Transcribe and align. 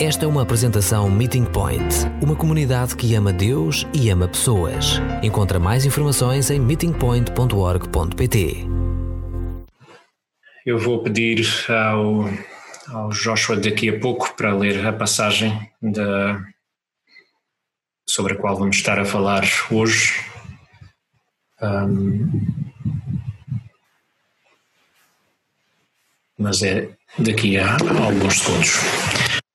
Esta 0.00 0.26
é 0.26 0.28
uma 0.28 0.42
apresentação 0.42 1.10
Meeting 1.10 1.44
Point, 1.44 2.06
uma 2.22 2.36
comunidade 2.36 2.94
que 2.94 3.16
ama 3.16 3.32
Deus 3.32 3.84
e 3.92 4.08
ama 4.10 4.28
pessoas. 4.28 5.00
Encontra 5.24 5.58
mais 5.58 5.84
informações 5.84 6.50
em 6.50 6.60
meetingpoint.org.pt. 6.60 8.64
Eu 10.64 10.78
vou 10.78 11.02
pedir 11.02 11.44
ao, 11.68 12.26
ao 12.94 13.10
Joshua 13.10 13.56
daqui 13.56 13.88
a 13.88 13.98
pouco 13.98 14.36
para 14.36 14.54
ler 14.54 14.86
a 14.86 14.92
passagem 14.92 15.68
da, 15.82 16.40
sobre 18.08 18.34
a 18.34 18.36
qual 18.36 18.56
vamos 18.56 18.76
estar 18.76 19.00
a 19.00 19.04
falar 19.04 19.42
hoje. 19.68 20.24
Um, 21.60 22.30
mas 26.38 26.62
é 26.62 26.88
daqui 27.18 27.58
a 27.58 27.72
alguns 28.00 28.38
segundos. 28.38 29.07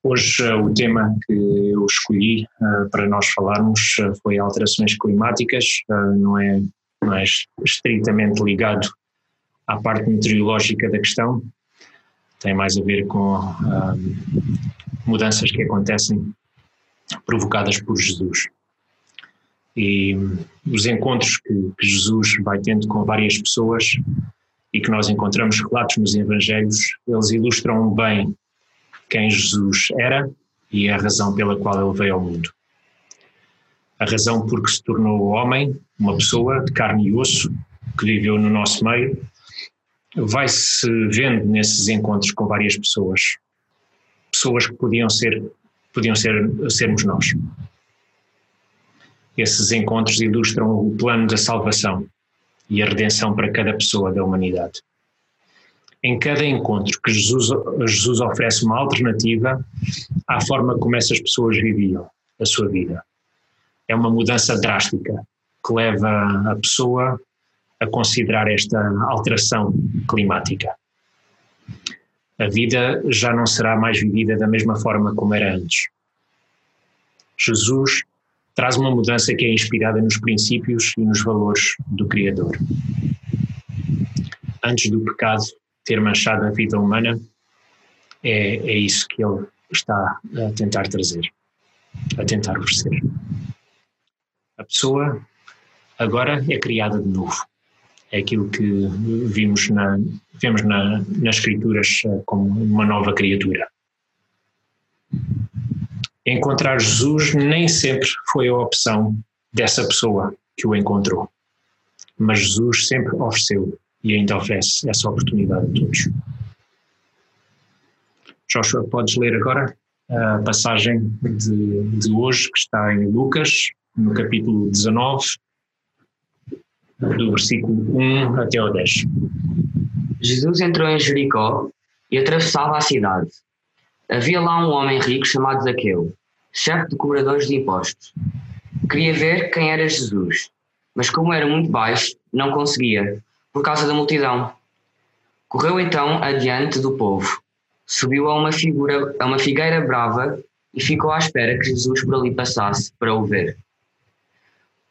Hoje 0.06 0.46
uh, 0.46 0.62
o 0.62 0.74
tema 0.74 1.16
que 1.26 1.32
eu 1.32 1.86
escolhi 1.86 2.46
uh, 2.60 2.90
para 2.90 3.08
nós 3.08 3.26
falarmos 3.28 3.80
uh, 4.00 4.12
foi 4.22 4.36
alterações 4.36 4.98
climáticas, 4.98 5.64
não 5.88 6.38
é, 6.38 6.62
não 7.02 7.14
é 7.14 7.24
estritamente 7.64 8.42
ligado 8.42 8.86
à 9.66 9.80
parte 9.80 10.10
meteorológica 10.10 10.90
da 10.90 10.98
questão, 10.98 11.42
tem 12.38 12.52
mais 12.52 12.76
a 12.76 12.82
ver 12.82 13.06
com 13.06 13.40
mudanças 15.06 15.50
que 15.50 15.62
acontecem 15.62 16.34
provocadas 17.24 17.80
por 17.80 17.96
Jesus. 17.96 18.48
E 19.74 20.14
os 20.70 20.84
encontros 20.84 21.38
que, 21.38 21.72
que 21.78 21.86
Jesus 21.86 22.36
vai 22.42 22.60
tendo 22.60 22.86
com 22.88 23.06
várias 23.06 23.38
pessoas 23.38 23.96
e 24.70 24.82
que 24.82 24.90
nós 24.90 25.08
encontramos 25.08 25.58
relatos 25.62 25.96
nos 25.96 26.14
Evangelhos, 26.14 26.78
eles 27.08 27.30
ilustram 27.30 27.94
bem 27.94 28.36
quem 29.08 29.30
Jesus 29.30 29.88
era 29.98 30.28
e 30.72 30.88
a 30.88 30.96
razão 30.96 31.34
pela 31.34 31.56
qual 31.56 31.88
ele 31.88 31.98
veio 31.98 32.14
ao 32.14 32.20
mundo. 32.20 32.50
A 33.98 34.04
razão 34.04 34.44
por 34.46 34.62
que 34.62 34.70
se 34.70 34.82
tornou 34.82 35.28
homem, 35.28 35.80
uma 35.98 36.16
pessoa 36.16 36.64
de 36.64 36.72
carne 36.72 37.08
e 37.08 37.14
osso, 37.14 37.52
que 37.98 38.04
viveu 38.06 38.38
no 38.38 38.50
nosso 38.50 38.84
meio, 38.84 39.24
vai-se 40.16 40.88
vendo 41.08 41.46
nesses 41.46 41.88
encontros 41.88 42.32
com 42.32 42.46
várias 42.46 42.76
pessoas. 42.76 43.20
Pessoas 44.32 44.66
que 44.66 44.74
podiam 44.74 45.08
ser, 45.08 45.42
podiam 45.92 46.14
ser, 46.14 46.50
sermos 46.70 47.04
nós. 47.04 47.32
Esses 49.36 49.72
encontros 49.72 50.20
ilustram 50.20 50.70
o 50.70 50.96
plano 50.96 51.26
da 51.26 51.36
salvação 51.36 52.06
e 52.68 52.82
a 52.82 52.86
redenção 52.86 53.34
para 53.34 53.50
cada 53.52 53.72
pessoa 53.74 54.12
da 54.12 54.24
humanidade. 54.24 54.80
Em 56.04 56.18
cada 56.18 56.44
encontro 56.44 57.00
que 57.02 57.10
Jesus, 57.10 57.48
Jesus 57.88 58.20
oferece 58.20 58.62
uma 58.66 58.78
alternativa 58.78 59.64
à 60.28 60.38
forma 60.44 60.78
como 60.78 60.94
essas 60.96 61.18
pessoas 61.18 61.56
viviam 61.56 62.06
a 62.38 62.44
sua 62.44 62.68
vida. 62.68 63.02
É 63.88 63.94
uma 63.94 64.10
mudança 64.10 64.60
drástica 64.60 65.26
que 65.66 65.72
leva 65.72 66.50
a 66.50 66.56
pessoa 66.56 67.18
a 67.80 67.86
considerar 67.86 68.50
esta 68.50 68.78
alteração 69.08 69.72
climática. 70.06 70.74
A 72.38 72.48
vida 72.48 73.02
já 73.10 73.32
não 73.32 73.46
será 73.46 73.74
mais 73.74 73.98
vivida 73.98 74.36
da 74.36 74.46
mesma 74.46 74.76
forma 74.76 75.14
como 75.14 75.32
era 75.32 75.54
antes. 75.54 75.88
Jesus 77.38 78.02
traz 78.54 78.76
uma 78.76 78.90
mudança 78.90 79.34
que 79.34 79.46
é 79.46 79.54
inspirada 79.54 80.02
nos 80.02 80.18
princípios 80.18 80.92
e 80.98 81.00
nos 81.00 81.24
valores 81.24 81.76
do 81.86 82.06
Criador. 82.06 82.58
Antes 84.62 84.90
do 84.90 85.00
pecado 85.00 85.44
ter 85.84 86.00
manchado 86.00 86.46
a 86.46 86.50
vida 86.50 86.78
humana, 86.78 87.18
é, 88.22 88.56
é 88.56 88.76
isso 88.76 89.06
que 89.08 89.24
ele 89.24 89.46
está 89.70 90.18
a 90.36 90.52
tentar 90.56 90.88
trazer, 90.88 91.22
a 92.18 92.24
tentar 92.24 92.58
oferecer. 92.58 93.02
A 94.56 94.64
pessoa 94.64 95.20
agora 95.98 96.44
é 96.48 96.58
criada 96.58 97.00
de 97.00 97.08
novo. 97.08 97.44
É 98.12 98.18
aquilo 98.18 98.48
que 98.48 98.86
vimos, 99.26 99.68
na, 99.70 99.98
vemos 100.40 100.62
na, 100.62 101.04
nas 101.08 101.36
Escrituras 101.36 102.02
eh, 102.06 102.22
como 102.24 102.48
uma 102.48 102.86
nova 102.86 103.12
criatura 103.12 103.68
encontrar 106.26 106.80
Jesus 106.80 107.34
nem 107.34 107.68
sempre 107.68 108.08
foi 108.32 108.48
a 108.48 108.56
opção 108.56 109.16
dessa 109.52 109.86
pessoa 109.86 110.34
que 110.56 110.66
o 110.66 110.74
encontrou. 110.74 111.28
Mas 112.18 112.40
Jesus 112.40 112.88
sempre 112.88 113.14
ofereceu 113.16 113.78
e 114.04 114.14
ainda 114.14 114.36
oferece 114.36 114.88
essa 114.88 115.08
oportunidade 115.08 115.66
a 115.66 115.80
todos. 115.80 116.08
Joshua, 118.48 118.84
podes 118.84 119.16
ler 119.16 119.34
agora 119.34 119.74
a 120.10 120.38
passagem 120.44 121.10
de, 121.22 121.82
de 121.98 122.12
hoje 122.12 122.50
que 122.52 122.58
está 122.58 122.94
em 122.94 123.06
Lucas, 123.10 123.70
no 123.96 124.12
capítulo 124.12 124.70
19, 124.70 125.24
do 127.00 127.30
versículo 127.30 127.98
1 127.98 128.40
até 128.40 128.62
o 128.62 128.70
10. 128.70 129.06
Jesus 130.20 130.60
entrou 130.60 130.88
em 130.88 131.00
Jericó 131.00 131.70
e 132.10 132.18
atravessava 132.18 132.76
a 132.76 132.80
cidade. 132.80 133.30
Havia 134.08 134.40
lá 134.40 134.66
um 134.66 134.70
homem 134.70 135.00
rico 135.00 135.26
chamado 135.26 135.64
Zaqueu, 135.64 136.14
chefe 136.52 136.90
de 136.90 136.96
cobradores 136.96 137.48
de 137.48 137.56
impostos. 137.56 138.12
Queria 138.90 139.14
ver 139.14 139.50
quem 139.50 139.70
era 139.70 139.88
Jesus, 139.88 140.50
mas 140.94 141.08
como 141.08 141.32
era 141.32 141.46
muito 141.46 141.70
baixo, 141.70 142.14
não 142.32 142.52
conseguia, 142.52 143.22
por 143.54 143.62
causa 143.62 143.86
da 143.86 143.94
multidão. 143.94 144.52
Correu 145.48 145.78
então 145.78 146.20
adiante 146.20 146.80
do 146.80 146.96
povo, 146.96 147.40
subiu 147.86 148.28
a 148.28 148.36
uma, 148.36 148.50
figura, 148.50 149.14
a 149.20 149.26
uma 149.26 149.38
figueira 149.38 149.80
brava 149.80 150.42
e 150.74 150.82
ficou 150.82 151.12
à 151.12 151.18
espera 151.18 151.56
que 151.56 151.66
Jesus 151.66 152.04
por 152.04 152.16
ali 152.16 152.34
passasse 152.34 152.92
para 152.98 153.14
o 153.14 153.24
ver. 153.24 153.56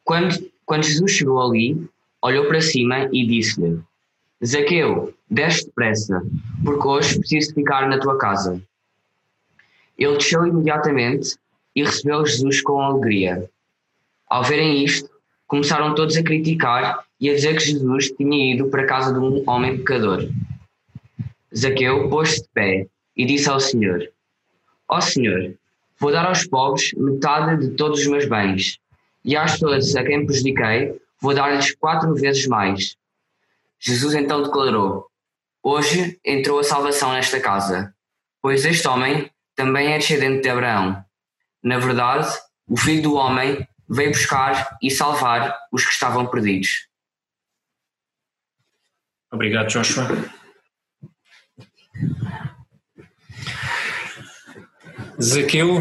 Quando, 0.05 0.49
quando 0.65 0.83
Jesus 0.83 1.11
chegou 1.11 1.41
ali, 1.41 1.85
olhou 2.21 2.47
para 2.47 2.61
cima 2.61 3.09
e 3.11 3.27
disse-lhe: 3.27 3.81
Zaqueu, 4.43 5.13
desce 5.29 5.65
depressa, 5.65 6.23
porque 6.63 6.87
hoje 6.87 7.19
preciso 7.19 7.53
ficar 7.53 7.89
na 7.89 7.99
tua 7.99 8.17
casa. 8.17 8.61
Ele 9.97 10.17
desceu 10.17 10.47
imediatamente 10.47 11.35
e 11.75 11.83
recebeu 11.83 12.25
Jesus 12.25 12.61
com 12.61 12.81
alegria. 12.81 13.49
Ao 14.29 14.43
verem 14.43 14.83
isto, 14.83 15.09
começaram 15.47 15.95
todos 15.95 16.15
a 16.17 16.23
criticar 16.23 17.03
e 17.19 17.29
a 17.29 17.35
dizer 17.35 17.55
que 17.55 17.65
Jesus 17.65 18.11
tinha 18.11 18.53
ido 18.53 18.69
para 18.69 18.83
a 18.83 18.87
casa 18.87 19.13
de 19.13 19.19
um 19.19 19.43
homem 19.47 19.77
pecador. 19.77 20.27
Zaqueu 21.55 22.09
pôs-se 22.09 22.41
de 22.41 22.49
pé 22.53 22.87
e 23.15 23.25
disse 23.25 23.49
ao 23.49 23.59
Senhor: 23.59 24.09
Ó 24.89 24.97
oh 24.97 25.01
Senhor, 25.01 25.55
vou 25.99 26.11
dar 26.11 26.25
aos 26.25 26.45
pobres 26.45 26.93
metade 26.93 27.67
de 27.67 27.75
todos 27.75 27.99
os 27.99 28.07
meus 28.07 28.25
bens, 28.25 28.79
e 29.23 29.35
às 29.35 29.53
pessoas 29.53 29.95
a 29.95 30.03
quem 30.03 30.25
prejudiquei, 30.25 30.99
vou 31.21 31.33
dar-lhes 31.33 31.73
quatro 31.75 32.13
vezes 32.15 32.47
mais. 32.47 32.97
Jesus 33.79 34.15
então 34.15 34.43
declarou: 34.43 35.07
Hoje 35.61 36.19
entrou 36.25 36.59
a 36.59 36.63
salvação 36.63 37.13
nesta 37.13 37.39
casa, 37.39 37.93
pois 38.41 38.65
este 38.65 38.87
homem 38.87 39.29
também 39.55 39.93
é 39.93 39.97
descendente 39.97 40.41
de 40.41 40.49
Abraão. 40.49 41.03
Na 41.63 41.77
verdade, 41.77 42.27
o 42.67 42.75
Filho 42.75 43.03
do 43.03 43.15
Homem 43.15 43.65
veio 43.93 44.11
buscar 44.11 44.77
e 44.81 44.89
salvar 44.89 45.57
os 45.71 45.85
que 45.85 45.91
estavam 45.91 46.25
perdidos. 46.27 46.87
Obrigado, 49.31 49.69
Joshua. 49.69 50.07
Zaqueu, 55.21 55.79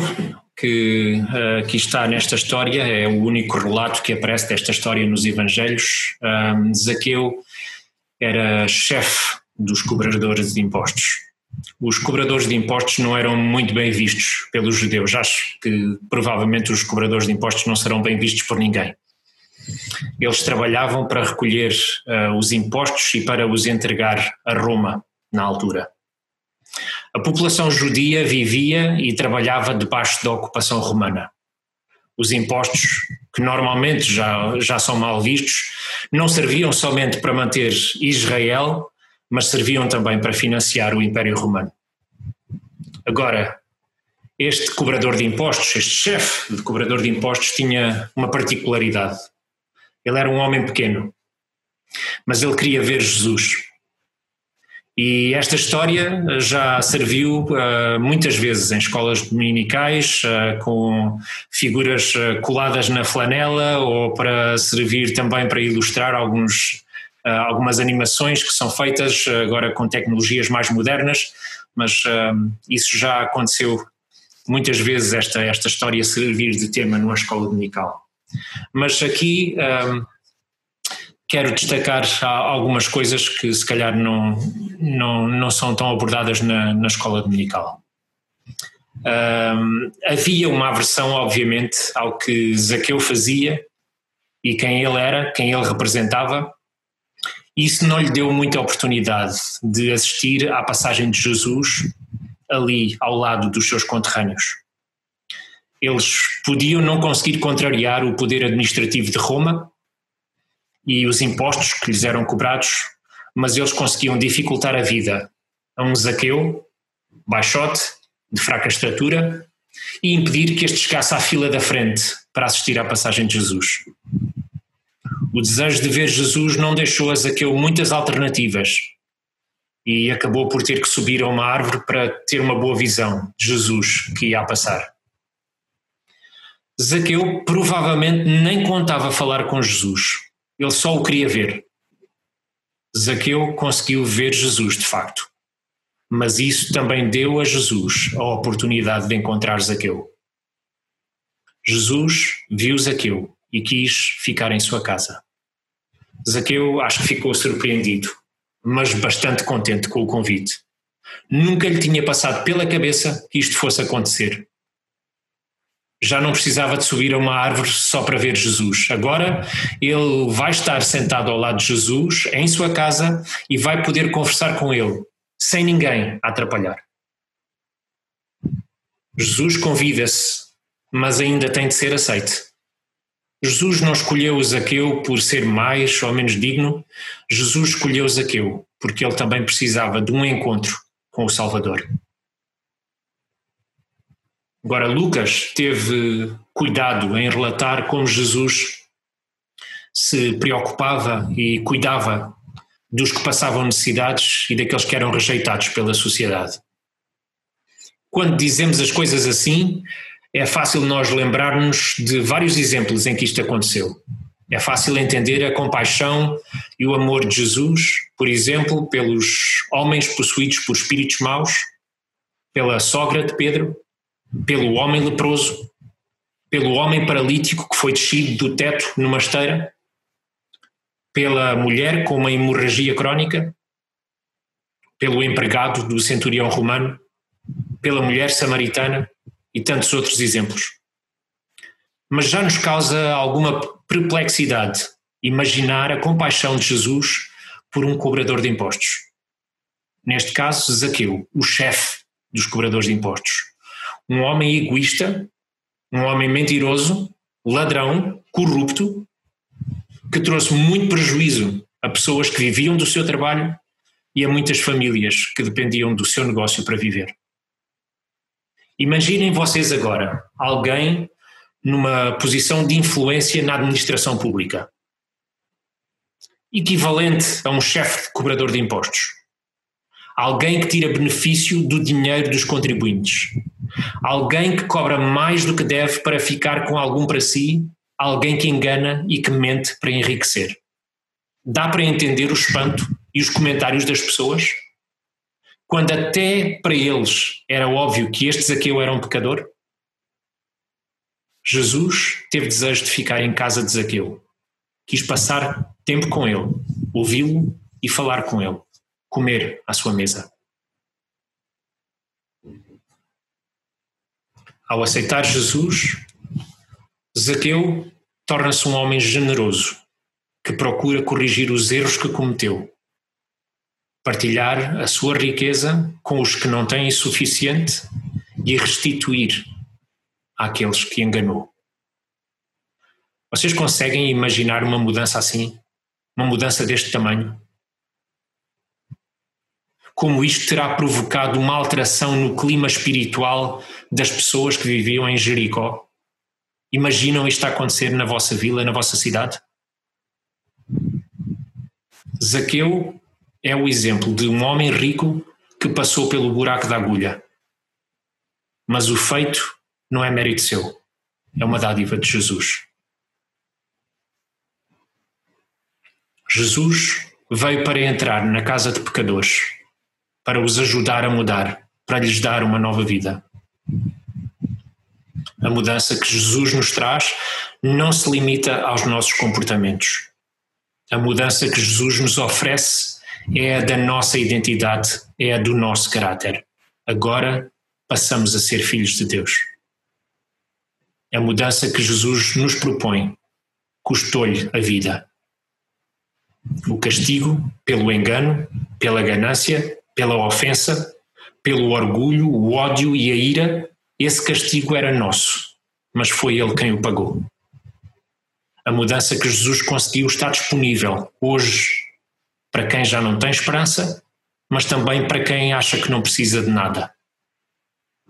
que 0.56 1.21
uh, 1.21 1.65
aqui 1.65 1.77
está 1.77 2.06
nesta 2.06 2.34
história, 2.34 2.83
é 2.83 3.06
o 3.06 3.22
único 3.22 3.59
relato 3.59 4.03
que 4.03 4.12
aparece 4.12 4.49
desta 4.49 4.71
história 4.71 5.06
nos 5.06 5.25
Evangelhos. 5.25 6.17
Um, 6.22 6.75
Zaqueu 6.75 7.43
era 8.21 8.69
chefe 8.69 9.39
dos 9.59 9.83
cobradores 9.83 10.55
de 10.55 10.61
impostos 10.61 11.31
os 11.81 11.99
cobradores 11.99 12.49
de 12.49 12.55
impostos 12.55 12.99
não 12.99 13.17
eram 13.17 13.37
muito 13.37 13.75
bem 13.75 13.91
vistos 13.91 14.49
pelos 14.53 14.77
judeus. 14.77 15.15
Acho 15.15 15.59
que 15.60 15.99
provavelmente 16.09 16.72
os 16.72 16.83
cobradores 16.83 17.27
de 17.27 17.33
impostos 17.33 17.66
não 17.66 17.77
serão 17.77 18.03
bem 18.03 18.19
vistos 18.19 18.43
por 18.43 18.59
ninguém. 18.59 18.95
Eles 20.21 20.43
trabalhavam 20.43 21.07
para 21.07 21.25
recolher 21.25 21.72
uh, 22.07 22.37
os 22.37 22.53
impostos 22.53 23.15
e 23.15 23.25
para 23.25 23.47
os 23.47 23.66
entregar 23.66 24.34
a 24.45 24.54
Roma 24.54 25.04
na 25.33 25.43
altura. 25.43 25.89
A 27.15 27.21
população 27.21 27.71
judia 27.71 28.25
vivia 28.25 28.98
e 29.01 29.15
trabalhava 29.15 29.75
debaixo 29.75 30.25
da 30.25 30.33
ocupação 30.33 30.81
romana. 30.81 31.31
Os 32.16 32.33
impostos, 32.33 32.83
que 33.34 33.43
normalmente 33.43 34.10
já, 34.13 34.59
já 34.59 34.78
são 34.78 34.97
mal 34.97 35.21
vistos, 35.21 35.72
não 36.10 36.28
serviam 36.28 36.72
somente 36.72 37.21
para 37.21 37.33
manter 37.33 37.72
Israel 38.01 38.91
mas 39.33 39.47
serviam 39.47 39.89
também 39.89 40.21
para 40.21 40.34
financiar 40.34 40.95
o 40.95 41.01
Império 41.01 41.34
Romano. 41.34 41.73
Agora, 43.07 43.59
este 44.39 44.75
cobrador 44.75 45.17
de 45.17 45.25
impostos, 45.25 45.75
este 45.75 45.95
chefe 45.95 46.55
de 46.55 46.63
cobrador 46.63 47.01
de 47.01 47.09
impostos, 47.09 47.53
tinha 47.53 48.11
uma 48.15 48.31
particularidade. 48.31 49.19
Ele 50.05 50.19
era 50.19 50.29
um 50.29 50.37
homem 50.37 50.67
pequeno, 50.67 51.15
mas 52.27 52.43
ele 52.43 52.55
queria 52.55 52.83
ver 52.83 53.01
Jesus. 53.01 53.55
E 54.99 55.33
esta 55.33 55.55
história 55.55 56.39
já 56.39 56.83
serviu 56.83 57.47
uh, 57.47 57.99
muitas 57.99 58.37
vezes 58.37 58.71
em 58.71 58.77
escolas 58.77 59.31
dominicais, 59.31 60.21
uh, 60.25 60.63
com 60.63 61.19
figuras 61.51 62.15
uh, 62.15 62.39
coladas 62.43 62.91
na 62.91 63.03
flanela, 63.03 63.79
ou 63.79 64.13
para 64.13 64.59
servir 64.59 65.15
também 65.15 65.49
para 65.49 65.63
ilustrar 65.63 66.15
alguns, 66.15 66.82
algumas 67.24 67.78
animações 67.78 68.42
que 68.42 68.53
são 68.53 68.71
feitas 68.71 69.24
agora 69.45 69.72
com 69.72 69.89
tecnologias 69.89 70.48
mais 70.48 70.71
modernas, 70.71 71.33
mas 71.74 72.03
isso 72.69 72.98
já 72.98 73.22
aconteceu 73.22 73.84
muitas 74.47 74.78
vezes, 74.80 75.13
esta, 75.13 75.41
esta 75.42 75.69
história 75.69 76.03
servir 76.03 76.51
de 76.51 76.71
tema 76.71 76.98
numa 76.98 77.15
escola 77.15 77.47
dominical. 77.47 78.03
Mas 78.72 79.03
aqui 79.03 79.57
quero 81.33 81.54
destacar 81.54 82.04
algumas 82.22 82.86
coisas 82.86 83.27
que 83.27 83.54
se 83.54 83.65
calhar 83.65 83.97
não, 83.97 84.36
não, 84.78 85.28
não 85.28 85.51
são 85.51 85.74
tão 85.74 85.91
abordadas 85.91 86.42
na, 86.42 86.74
na 86.74 86.86
escola 86.89 87.22
dominical. 87.22 87.83
Um, 89.04 89.91
havia 90.04 90.48
uma 90.48 90.69
aversão, 90.69 91.10
obviamente, 91.10 91.77
ao 91.95 92.19
que 92.19 92.54
Zaqueu 92.57 93.01
fazia 93.01 93.65
e 94.45 94.54
quem 94.54 94.84
ele 94.84 94.98
era, 94.98 95.33
quem 95.33 95.51
ele 95.51 95.66
representava. 95.66 96.53
Isso 97.57 97.87
não 97.87 98.01
lhe 98.01 98.10
deu 98.10 98.33
muita 98.33 98.60
oportunidade 98.60 99.39
de 99.63 99.93
assistir 99.93 100.51
à 100.51 100.63
passagem 100.63 101.10
de 101.10 101.21
Jesus 101.21 101.93
ali 102.51 102.97
ao 103.01 103.16
lado 103.16 103.51
dos 103.51 103.69
seus 103.69 103.84
conterrâneos. 103.84 104.43
Eles 105.81 106.19
podiam 106.45 106.81
não 106.81 107.01
conseguir 107.01 107.39
contrariar 107.39 108.04
o 108.04 108.15
poder 108.15 108.45
administrativo 108.45 109.10
de 109.10 109.19
Roma, 109.19 109.72
e 110.87 111.07
os 111.07 111.21
impostos 111.21 111.75
que 111.75 111.91
lhes 111.91 112.04
eram 112.04 112.25
cobrados, 112.25 112.69
mas 113.34 113.57
eles 113.57 113.72
conseguiam 113.72 114.19
dificultar 114.19 114.75
a 114.75 114.83
vida 114.83 115.31
a 115.77 115.84
um 115.84 115.95
Zaqueu, 115.95 116.65
baixote, 117.27 117.81
de 118.31 118.41
fraca 118.41 118.69
estatura, 118.69 119.47
e 120.03 120.13
impedir 120.13 120.57
que 120.57 120.65
este 120.65 120.78
chegasse 120.78 121.15
à 121.15 121.21
fila 121.21 121.48
da 121.48 121.60
frente 121.60 122.03
para 122.33 122.47
assistir 122.47 122.78
à 122.78 122.84
passagem 122.84 123.27
de 123.27 123.34
Jesus. 123.34 123.84
O 125.30 125.41
desejo 125.41 125.83
de 125.83 125.89
ver 125.89 126.09
Jesus 126.09 126.57
não 126.57 126.74
deixou 126.74 127.10
a 127.10 127.15
Zaqueu 127.15 127.54
muitas 127.54 127.92
alternativas 127.92 128.77
e 129.84 130.10
acabou 130.10 130.48
por 130.48 130.63
ter 130.63 130.80
que 130.80 130.89
subir 130.89 131.22
a 131.22 131.28
uma 131.28 131.45
árvore 131.45 131.84
para 131.84 132.10
ter 132.27 132.41
uma 132.41 132.59
boa 132.59 132.77
visão 132.77 133.33
de 133.39 133.47
Jesus 133.47 134.13
que 134.19 134.28
ia 134.28 134.45
passar. 134.45 134.92
Zaqueu 136.80 137.45
provavelmente 137.45 138.24
nem 138.24 138.66
contava 138.66 139.13
falar 139.13 139.45
com 139.48 139.60
Jesus, 139.60 140.21
ele 140.59 140.71
só 140.71 140.97
o 140.97 141.03
queria 141.03 141.28
ver. 141.28 141.65
Zaqueu 142.97 143.54
conseguiu 143.54 144.04
ver 144.04 144.33
Jesus 144.33 144.77
de 144.77 144.86
facto. 144.86 145.30
Mas 146.10 146.39
isso 146.39 146.72
também 146.72 147.09
deu 147.09 147.41
a 147.41 147.45
Jesus 147.45 148.15
a 148.16 148.22
oportunidade 148.22 149.09
de 149.09 149.15
encontrar 149.15 149.60
Zaqueu. 149.60 150.10
Jesus 151.65 152.45
viu 152.51 152.77
Zaqueu 152.77 153.34
e 153.53 153.60
quis 153.60 154.16
ficar 154.21 154.53
em 154.53 154.60
sua 154.60 154.83
casa. 154.83 155.22
Zaqueu 156.28 156.81
acho 156.81 157.01
que 157.01 157.09
ficou 157.09 157.34
surpreendido, 157.34 158.09
mas 158.65 158.95
bastante 158.95 159.45
contente 159.45 159.89
com 159.89 160.03
o 160.03 160.07
convite. 160.07 160.60
Nunca 161.31 161.69
lhe 161.69 161.78
tinha 161.78 162.04
passado 162.04 162.45
pela 162.45 162.66
cabeça 162.66 163.27
que 163.31 163.39
isto 163.39 163.57
fosse 163.57 163.83
acontecer 163.83 164.49
já 166.03 166.21
não 166.21 166.33
precisava 166.33 166.77
de 166.77 166.84
subir 166.84 167.15
a 167.15 167.19
uma 167.19 167.34
árvore 167.34 167.71
só 167.71 168.03
para 168.03 168.19
ver 168.19 168.37
Jesus. 168.37 168.89
Agora 168.91 169.47
ele 169.81 170.31
vai 170.31 170.51
estar 170.51 170.83
sentado 170.83 171.31
ao 171.31 171.39
lado 171.39 171.59
de 171.59 171.66
Jesus 171.66 172.27
em 172.33 172.48
sua 172.48 172.75
casa 172.75 173.25
e 173.48 173.57
vai 173.57 173.84
poder 173.84 174.10
conversar 174.10 174.59
com 174.59 174.75
ele, 174.75 175.01
sem 175.41 175.65
ninguém 175.65 176.19
atrapalhar. 176.21 176.83
Jesus 179.16 179.57
convida-se, 179.57 180.41
mas 180.93 181.21
ainda 181.21 181.48
tem 181.48 181.69
de 181.69 181.75
ser 181.75 181.95
aceite. 181.95 182.52
Jesus 183.42 183.80
não 183.80 183.92
escolheu 183.92 184.42
Zaqueu 184.42 185.03
por 185.03 185.21
ser 185.21 185.44
mais 185.44 186.03
ou 186.03 186.12
menos 186.12 186.33
digno, 186.33 186.84
Jesus 187.30 187.71
escolheu 187.71 188.09
Zaqueu 188.09 188.66
porque 188.83 189.04
ele 189.04 189.15
também 189.15 189.44
precisava 189.44 190.03
de 190.03 190.12
um 190.12 190.24
encontro 190.24 190.77
com 191.12 191.24
o 191.24 191.30
Salvador. 191.30 191.89
Agora, 194.65 194.89
Lucas 194.89 195.53
teve 195.54 196.34
cuidado 196.53 197.16
em 197.16 197.30
relatar 197.30 197.86
como 197.86 198.06
Jesus 198.06 198.83
se 199.95 200.34
preocupava 200.34 201.33
e 201.36 201.60
cuidava 201.60 202.34
dos 202.91 203.12
que 203.12 203.22
passavam 203.22 203.65
necessidades 203.65 204.47
e 204.50 204.56
daqueles 204.56 204.84
que 204.84 204.97
eram 204.97 205.12
rejeitados 205.12 205.68
pela 205.68 205.95
sociedade. 205.95 206.60
Quando 208.10 208.36
dizemos 208.36 208.80
as 208.80 208.91
coisas 208.91 209.27
assim, 209.27 209.83
é 210.34 210.47
fácil 210.47 210.81
nós 210.83 211.11
lembrarmos 211.11 211.95
de 211.99 212.21
vários 212.21 212.57
exemplos 212.57 213.07
em 213.07 213.15
que 213.15 213.25
isto 213.25 213.41
aconteceu. 213.41 214.03
É 214.51 214.59
fácil 214.59 214.97
entender 214.97 215.45
a 215.45 215.55
compaixão 215.55 216.39
e 216.79 216.87
o 216.87 216.95
amor 216.95 217.27
de 217.27 217.37
Jesus, 217.37 217.83
por 218.17 218.29
exemplo, 218.29 218.89
pelos 218.89 219.27
homens 219.71 220.09
possuídos 220.15 220.61
por 220.61 220.75
espíritos 220.75 221.19
maus, 221.21 221.53
pela 222.53 222.81
sogra 222.81 223.25
de 223.25 223.37
Pedro, 223.37 223.77
pelo 224.47 224.75
homem 224.75 225.03
leproso, 225.05 225.71
pelo 226.51 226.73
homem 226.73 227.07
paralítico 227.07 227.69
que 227.69 227.77
foi 227.77 227.93
descido 227.93 228.49
do 228.49 228.57
teto 228.57 228.93
numa 228.97 229.19
esteira, 229.19 229.73
pela 231.13 231.55
mulher 231.57 232.05
com 232.05 232.17
uma 232.17 232.33
hemorragia 232.33 232.95
crónica, 232.95 233.55
pelo 234.99 235.23
empregado 235.23 235.89
do 235.89 235.99
centurião 235.99 236.49
romano, 236.49 236.99
pela 237.81 238.03
mulher 238.03 238.31
samaritana 238.31 239.11
e 239.54 239.60
tantos 239.60 239.93
outros 239.93 240.21
exemplos. 240.21 240.78
Mas 242.10 242.28
já 242.28 242.43
nos 242.43 242.59
causa 242.59 243.13
alguma 243.13 243.60
perplexidade 243.87 244.89
imaginar 245.22 245.91
a 245.93 246.01
compaixão 246.01 246.57
de 246.57 246.66
Jesus 246.66 247.28
por 247.71 247.84
um 247.84 247.97
cobrador 247.97 248.41
de 248.41 248.49
impostos. 248.49 248.89
Neste 250.04 250.33
caso, 250.33 250.72
Zaqueu, 250.75 251.28
o 251.33 251.43
chefe 251.43 252.03
dos 252.33 252.47
cobradores 252.47 252.87
de 252.87 252.93
impostos 252.93 253.53
um 254.09 254.21
homem 254.21 254.57
egoísta, 254.57 255.28
um 255.93 256.00
homem 256.02 256.28
mentiroso, 256.28 257.14
ladrão, 257.45 258.23
corrupto, 258.31 259.07
que 260.12 260.21
trouxe 260.21 260.52
muito 260.55 260.88
prejuízo 260.88 261.66
a 261.81 261.88
pessoas 261.88 262.28
que 262.28 262.38
viviam 262.38 262.76
do 262.76 262.87
seu 262.87 263.07
trabalho 263.07 263.57
e 264.14 264.25
a 264.25 264.28
muitas 264.28 264.61
famílias 264.61 265.33
que 265.35 265.43
dependiam 265.43 265.95
do 265.95 266.05
seu 266.05 266.25
negócio 266.26 266.64
para 266.64 266.76
viver. 266.76 267.14
Imaginem 268.78 269.33
vocês 269.33 269.73
agora 269.73 270.23
alguém 270.38 271.09
numa 271.62 272.12
posição 272.12 272.67
de 272.67 272.75
influência 272.76 273.43
na 273.43 273.55
administração 273.55 274.19
pública, 274.19 274.69
equivalente 276.52 277.41
a 277.45 277.50
um 277.50 277.61
chefe 277.61 278.09
de 278.09 278.12
cobrador 278.12 278.50
de 278.50 278.59
impostos, 278.59 278.99
alguém 280.17 280.61
que 280.61 280.67
tira 280.67 280.93
benefício 280.93 281.67
do 281.69 281.83
dinheiro 281.83 282.31
dos 282.31 282.45
contribuintes, 282.45 283.31
Alguém 284.02 284.57
que 284.57 284.64
cobra 284.64 284.99
mais 284.99 285.45
do 285.45 285.57
que 285.57 285.64
deve 285.64 286.00
para 286.00 286.21
ficar 286.21 286.67
com 286.67 286.76
algum 286.76 287.07
para 287.07 287.21
si, 287.21 287.67
alguém 287.97 288.37
que 288.37 288.49
engana 288.49 289.05
e 289.09 289.21
que 289.21 289.31
mente 289.31 289.76
para 289.81 289.91
enriquecer. 289.91 290.57
Dá 291.45 291.69
para 291.69 291.85
entender 291.85 292.31
o 292.31 292.35
espanto 292.35 292.87
e 293.14 293.21
os 293.21 293.31
comentários 293.31 293.85
das 293.85 294.00
pessoas? 294.00 294.50
Quando 295.73 295.91
até 295.91 296.61
para 296.61 296.75
eles 296.75 297.43
era 297.49 297.67
óbvio 297.67 298.11
que 298.11 298.29
este 298.29 298.43
Zaqueu 298.43 298.83
era 298.83 298.93
um 298.93 299.00
pecador? 299.00 299.49
Jesus 301.43 302.26
teve 302.31 302.47
desejo 302.47 302.85
de 302.85 302.91
ficar 302.91 303.23
em 303.23 303.35
casa 303.35 303.62
de 303.64 303.73
Zaqueu. 303.73 304.23
Quis 304.87 305.00
passar 305.00 305.75
tempo 305.83 306.11
com 306.11 306.29
ele, 306.29 306.55
ouvi-lo 306.93 307.59
e 307.83 307.88
falar 307.88 308.25
com 308.25 308.43
ele, 308.43 308.61
comer 309.09 309.62
à 309.67 309.73
sua 309.73 309.95
mesa. 309.95 310.31
Ao 314.69 314.83
aceitar 314.83 315.25
Jesus, 315.25 315.97
Zaqueu 317.19 317.91
torna-se 318.26 318.69
um 318.69 318.75
homem 318.75 319.00
generoso 319.00 319.79
que 320.45 320.52
procura 320.52 321.02
corrigir 321.02 321.50
os 321.50 321.73
erros 321.73 321.97
que 321.97 322.11
cometeu, 322.11 322.71
partilhar 324.02 324.80
a 324.80 324.87
sua 324.87 325.16
riqueza 325.16 325.92
com 326.02 326.21
os 326.21 326.35
que 326.35 326.49
não 326.49 326.66
têm 326.66 326.90
suficiente 326.90 327.82
e 328.44 328.56
restituir 328.56 329.44
àqueles 330.37 330.85
que 330.85 331.02
enganou. 331.02 331.50
Vocês 333.30 333.52
conseguem 333.52 334.11
imaginar 334.11 334.64
uma 334.64 334.78
mudança 334.78 335.18
assim? 335.18 335.59
Uma 336.16 336.26
mudança 336.26 336.66
deste 336.66 336.90
tamanho? 336.90 337.40
como 339.94 340.25
isto 340.25 340.49
terá 340.49 340.75
provocado 340.75 341.38
uma 341.38 341.54
alteração 341.54 342.16
no 342.16 342.37
clima 342.37 342.66
espiritual 342.66 343.62
das 343.90 344.11
pessoas 344.11 344.56
que 344.56 344.66
viviam 344.66 345.09
em 345.09 345.16
Jericó. 345.16 345.87
Imaginam 346.73 347.28
isto 347.28 347.44
acontecer 347.44 347.90
na 347.90 348.04
vossa 348.04 348.35
vila, 348.35 348.64
na 348.64 348.73
vossa 348.73 348.97
cidade? 348.97 349.40
Zaqueu 352.23 353.00
é 353.43 353.57
o 353.57 353.69
exemplo 353.69 354.15
de 354.15 354.29
um 354.29 354.43
homem 354.43 354.71
rico 354.71 355.25
que 355.61 355.69
passou 355.69 356.09
pelo 356.09 356.33
buraco 356.33 356.67
da 356.67 356.77
agulha. 356.77 357.23
Mas 358.67 358.89
o 358.89 358.97
feito 358.97 359.57
não 359.91 360.05
é 360.05 360.11
mérito 360.11 360.43
seu, 360.43 360.81
é 361.39 361.45
uma 361.45 361.59
dádiva 361.59 361.97
de 361.97 362.09
Jesus. 362.09 362.65
Jesus 366.31 367.13
veio 367.31 367.65
para 367.65 367.81
entrar 367.81 368.25
na 368.25 368.43
casa 368.43 368.73
de 368.73 368.81
pecadores, 368.81 369.51
para 370.25 370.43
os 370.43 370.59
ajudar 370.59 371.05
a 371.05 371.11
mudar, 371.11 371.69
para 371.85 371.99
lhes 371.99 372.21
dar 372.21 372.43
uma 372.43 372.59
nova 372.59 372.83
vida. 372.85 373.23
A 375.43 375.51
mudança 375.51 375.99
que 375.99 376.07
Jesus 376.07 376.55
nos 376.55 376.71
traz 376.71 377.15
não 377.63 377.93
se 377.93 378.11
limita 378.11 378.63
aos 378.63 378.87
nossos 378.87 379.13
comportamentos. 379.13 380.09
A 380.91 380.97
mudança 380.97 381.51
que 381.51 381.61
Jesus 381.61 382.01
nos 382.01 382.17
oferece 382.17 382.92
é 383.35 383.57
a 383.57 383.61
da 383.61 383.76
nossa 383.76 384.19
identidade, 384.19 385.00
é 385.19 385.35
a 385.35 385.38
do 385.38 385.55
nosso 385.55 385.91
caráter. 385.91 386.45
Agora 386.87 387.50
passamos 387.88 388.35
a 388.35 388.41
ser 388.41 388.61
filhos 388.61 388.93
de 388.93 389.05
Deus. 389.05 389.33
A 391.14 391.21
mudança 391.21 391.71
que 391.71 391.83
Jesus 391.83 392.37
nos 392.37 392.55
propõe 392.55 393.17
custou-lhe 393.83 394.49
a 394.52 394.59
vida. 394.59 395.07
O 396.69 396.79
castigo 396.79 397.52
pelo 397.64 397.93
engano, 397.93 398.47
pela 398.79 399.02
ganância, 399.02 399.79
pela 399.95 400.26
ofensa, 400.26 400.95
pelo 401.43 401.71
orgulho, 401.71 402.29
o 402.29 402.52
ódio 402.52 402.97
e 402.97 403.11
a 403.11 403.14
ira, 403.14 403.71
esse 403.99 404.25
castigo 404.25 404.75
era 404.75 404.97
nosso, 404.97 405.57
mas 405.95 406.09
foi 406.09 406.38
ele 406.38 406.55
quem 406.55 406.73
o 406.73 406.81
pagou. 406.81 407.23
A 408.64 408.73
mudança 408.73 409.19
que 409.19 409.29
Jesus 409.29 409.61
conseguiu 409.62 410.07
está 410.07 410.31
disponível 410.31 411.12
hoje 411.21 411.82
para 412.52 412.68
quem 412.68 412.85
já 412.85 413.00
não 413.00 413.18
tem 413.18 413.30
esperança, 413.30 414.04
mas 414.49 414.64
também 414.64 415.09
para 415.09 415.25
quem 415.25 415.52
acha 415.52 415.80
que 415.80 415.90
não 415.90 416.02
precisa 416.02 416.42
de 416.42 416.50
nada 416.50 416.94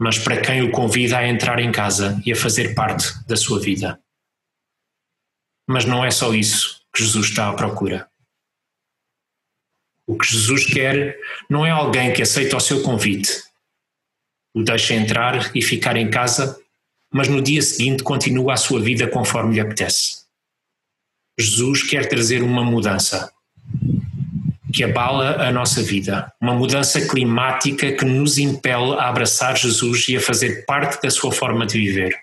mas 0.03 0.19
para 0.19 0.41
quem 0.41 0.63
o 0.63 0.73
convida 0.73 1.19
a 1.19 1.29
entrar 1.29 1.61
em 1.61 1.71
casa 1.71 2.21
e 2.27 2.33
a 2.33 2.37
fazer 2.37 2.75
parte 2.75 3.07
da 3.25 3.37
sua 3.37 3.61
vida. 3.61 4.03
Mas 5.69 5.85
não 5.85 6.05
é 6.05 6.11
só 6.11 6.35
isso 6.35 6.85
que 6.93 7.05
Jesus 7.05 7.29
está 7.29 7.49
à 7.49 7.55
procura. 7.55 8.11
O 10.05 10.19
que 10.19 10.27
Jesus 10.27 10.67
quer 10.67 11.17
não 11.49 11.65
é 11.65 11.71
alguém 11.71 12.13
que 12.13 12.21
aceita 12.21 12.57
o 12.57 12.61
seu 12.61 12.83
convite, 12.83 13.45
o 14.53 14.65
deixa 14.65 14.93
entrar 14.93 15.55
e 15.57 15.63
ficar 15.63 15.97
em 15.97 16.11
casa, 16.11 16.61
mas 17.13 17.29
no 17.29 17.41
dia 17.41 17.63
seguinte 17.63 18.03
continua 18.03 18.55
a 18.55 18.57
sua 18.57 18.81
vida 18.81 19.07
conforme 19.09 19.55
lhe 19.55 19.61
apetece. 19.61 20.27
Jesus 21.39 21.85
quer 21.85 22.09
trazer 22.09 22.43
uma 22.43 22.65
mudança, 22.65 23.33
que 24.73 24.83
abala 24.83 25.47
a 25.47 25.53
nossa 25.53 25.83
vida, 25.83 26.33
uma 26.41 26.55
mudança 26.55 27.07
climática 27.07 27.93
que 27.93 28.05
nos 28.05 28.39
impele 28.39 28.95
a 28.95 29.09
abraçar 29.09 29.57
Jesus 29.57 30.09
e 30.09 30.17
a 30.17 30.21
fazer 30.21 30.65
parte 30.65 31.03
da 31.03 31.11
sua 31.11 31.31
forma 31.31 31.67
de 31.67 31.79
viver, 31.79 32.19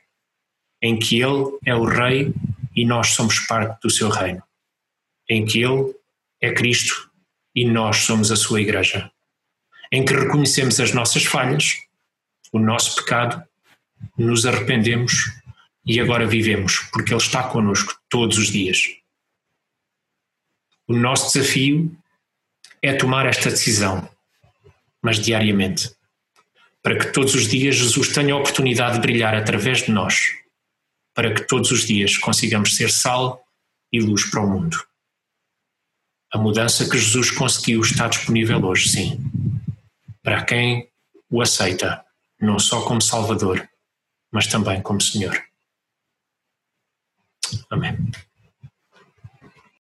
em 0.81 0.97
que 0.97 1.21
Ele 1.21 1.57
é 1.65 1.75
o 1.75 1.85
Rei 1.85 2.33
e 2.75 2.85
nós 2.85 3.09
somos 3.09 3.39
parte 3.41 3.79
do 3.81 3.89
seu 3.89 4.09
reino, 4.09 4.41
em 5.29 5.45
que 5.45 5.63
Ele 5.63 5.93
é 6.41 6.51
Cristo 6.51 7.11
e 7.53 7.65
nós 7.65 7.97
somos 7.97 8.31
a 8.31 8.35
sua 8.35 8.61
Igreja, 8.61 9.11
em 9.91 10.03
que 10.03 10.13
reconhecemos 10.13 10.79
as 10.79 10.91
nossas 10.91 11.25
falhas, 11.25 11.75
o 12.51 12.57
nosso 12.57 12.95
pecado, 12.95 13.43
nos 14.17 14.45
arrependemos 14.45 15.25
e 15.85 15.99
agora 15.99 16.25
vivemos, 16.25 16.79
porque 16.91 17.13
Ele 17.13 17.21
está 17.21 17.43
conosco 17.43 17.95
todos 18.09 18.37
os 18.37 18.47
dias. 18.47 18.95
O 20.87 20.95
nosso 20.95 21.31
desafio 21.31 21.95
é 22.81 22.93
tomar 22.93 23.25
esta 23.25 23.49
decisão, 23.49 24.09
mas 25.01 25.19
diariamente, 25.19 25.93
para 26.81 26.97
que 26.97 27.11
todos 27.11 27.35
os 27.35 27.47
dias 27.47 27.75
Jesus 27.75 28.09
tenha 28.09 28.33
a 28.33 28.37
oportunidade 28.37 28.95
de 28.95 29.01
brilhar 29.01 29.35
através 29.35 29.83
de 29.83 29.91
nós, 29.91 30.33
para 31.13 31.33
que 31.33 31.47
todos 31.47 31.71
os 31.71 31.85
dias 31.85 32.17
consigamos 32.17 32.75
ser 32.75 32.89
sal 32.89 33.43
e 33.91 33.99
luz 33.99 34.29
para 34.29 34.41
o 34.41 34.49
mundo. 34.49 34.77
A 36.31 36.37
mudança 36.37 36.89
que 36.89 36.97
Jesus 36.97 37.31
conseguiu 37.31 37.81
está 37.81 38.07
disponível 38.07 38.63
hoje, 38.63 38.89
sim, 38.89 39.19
para 40.21 40.43
quem 40.45 40.89
o 41.29 41.41
aceita, 41.41 42.05
não 42.39 42.59
só 42.59 42.83
como 42.83 43.01
Salvador, 43.01 43.67
mas 44.31 44.47
também 44.47 44.81
como 44.81 45.01
Senhor. 45.01 45.43
Amém. 47.69 47.97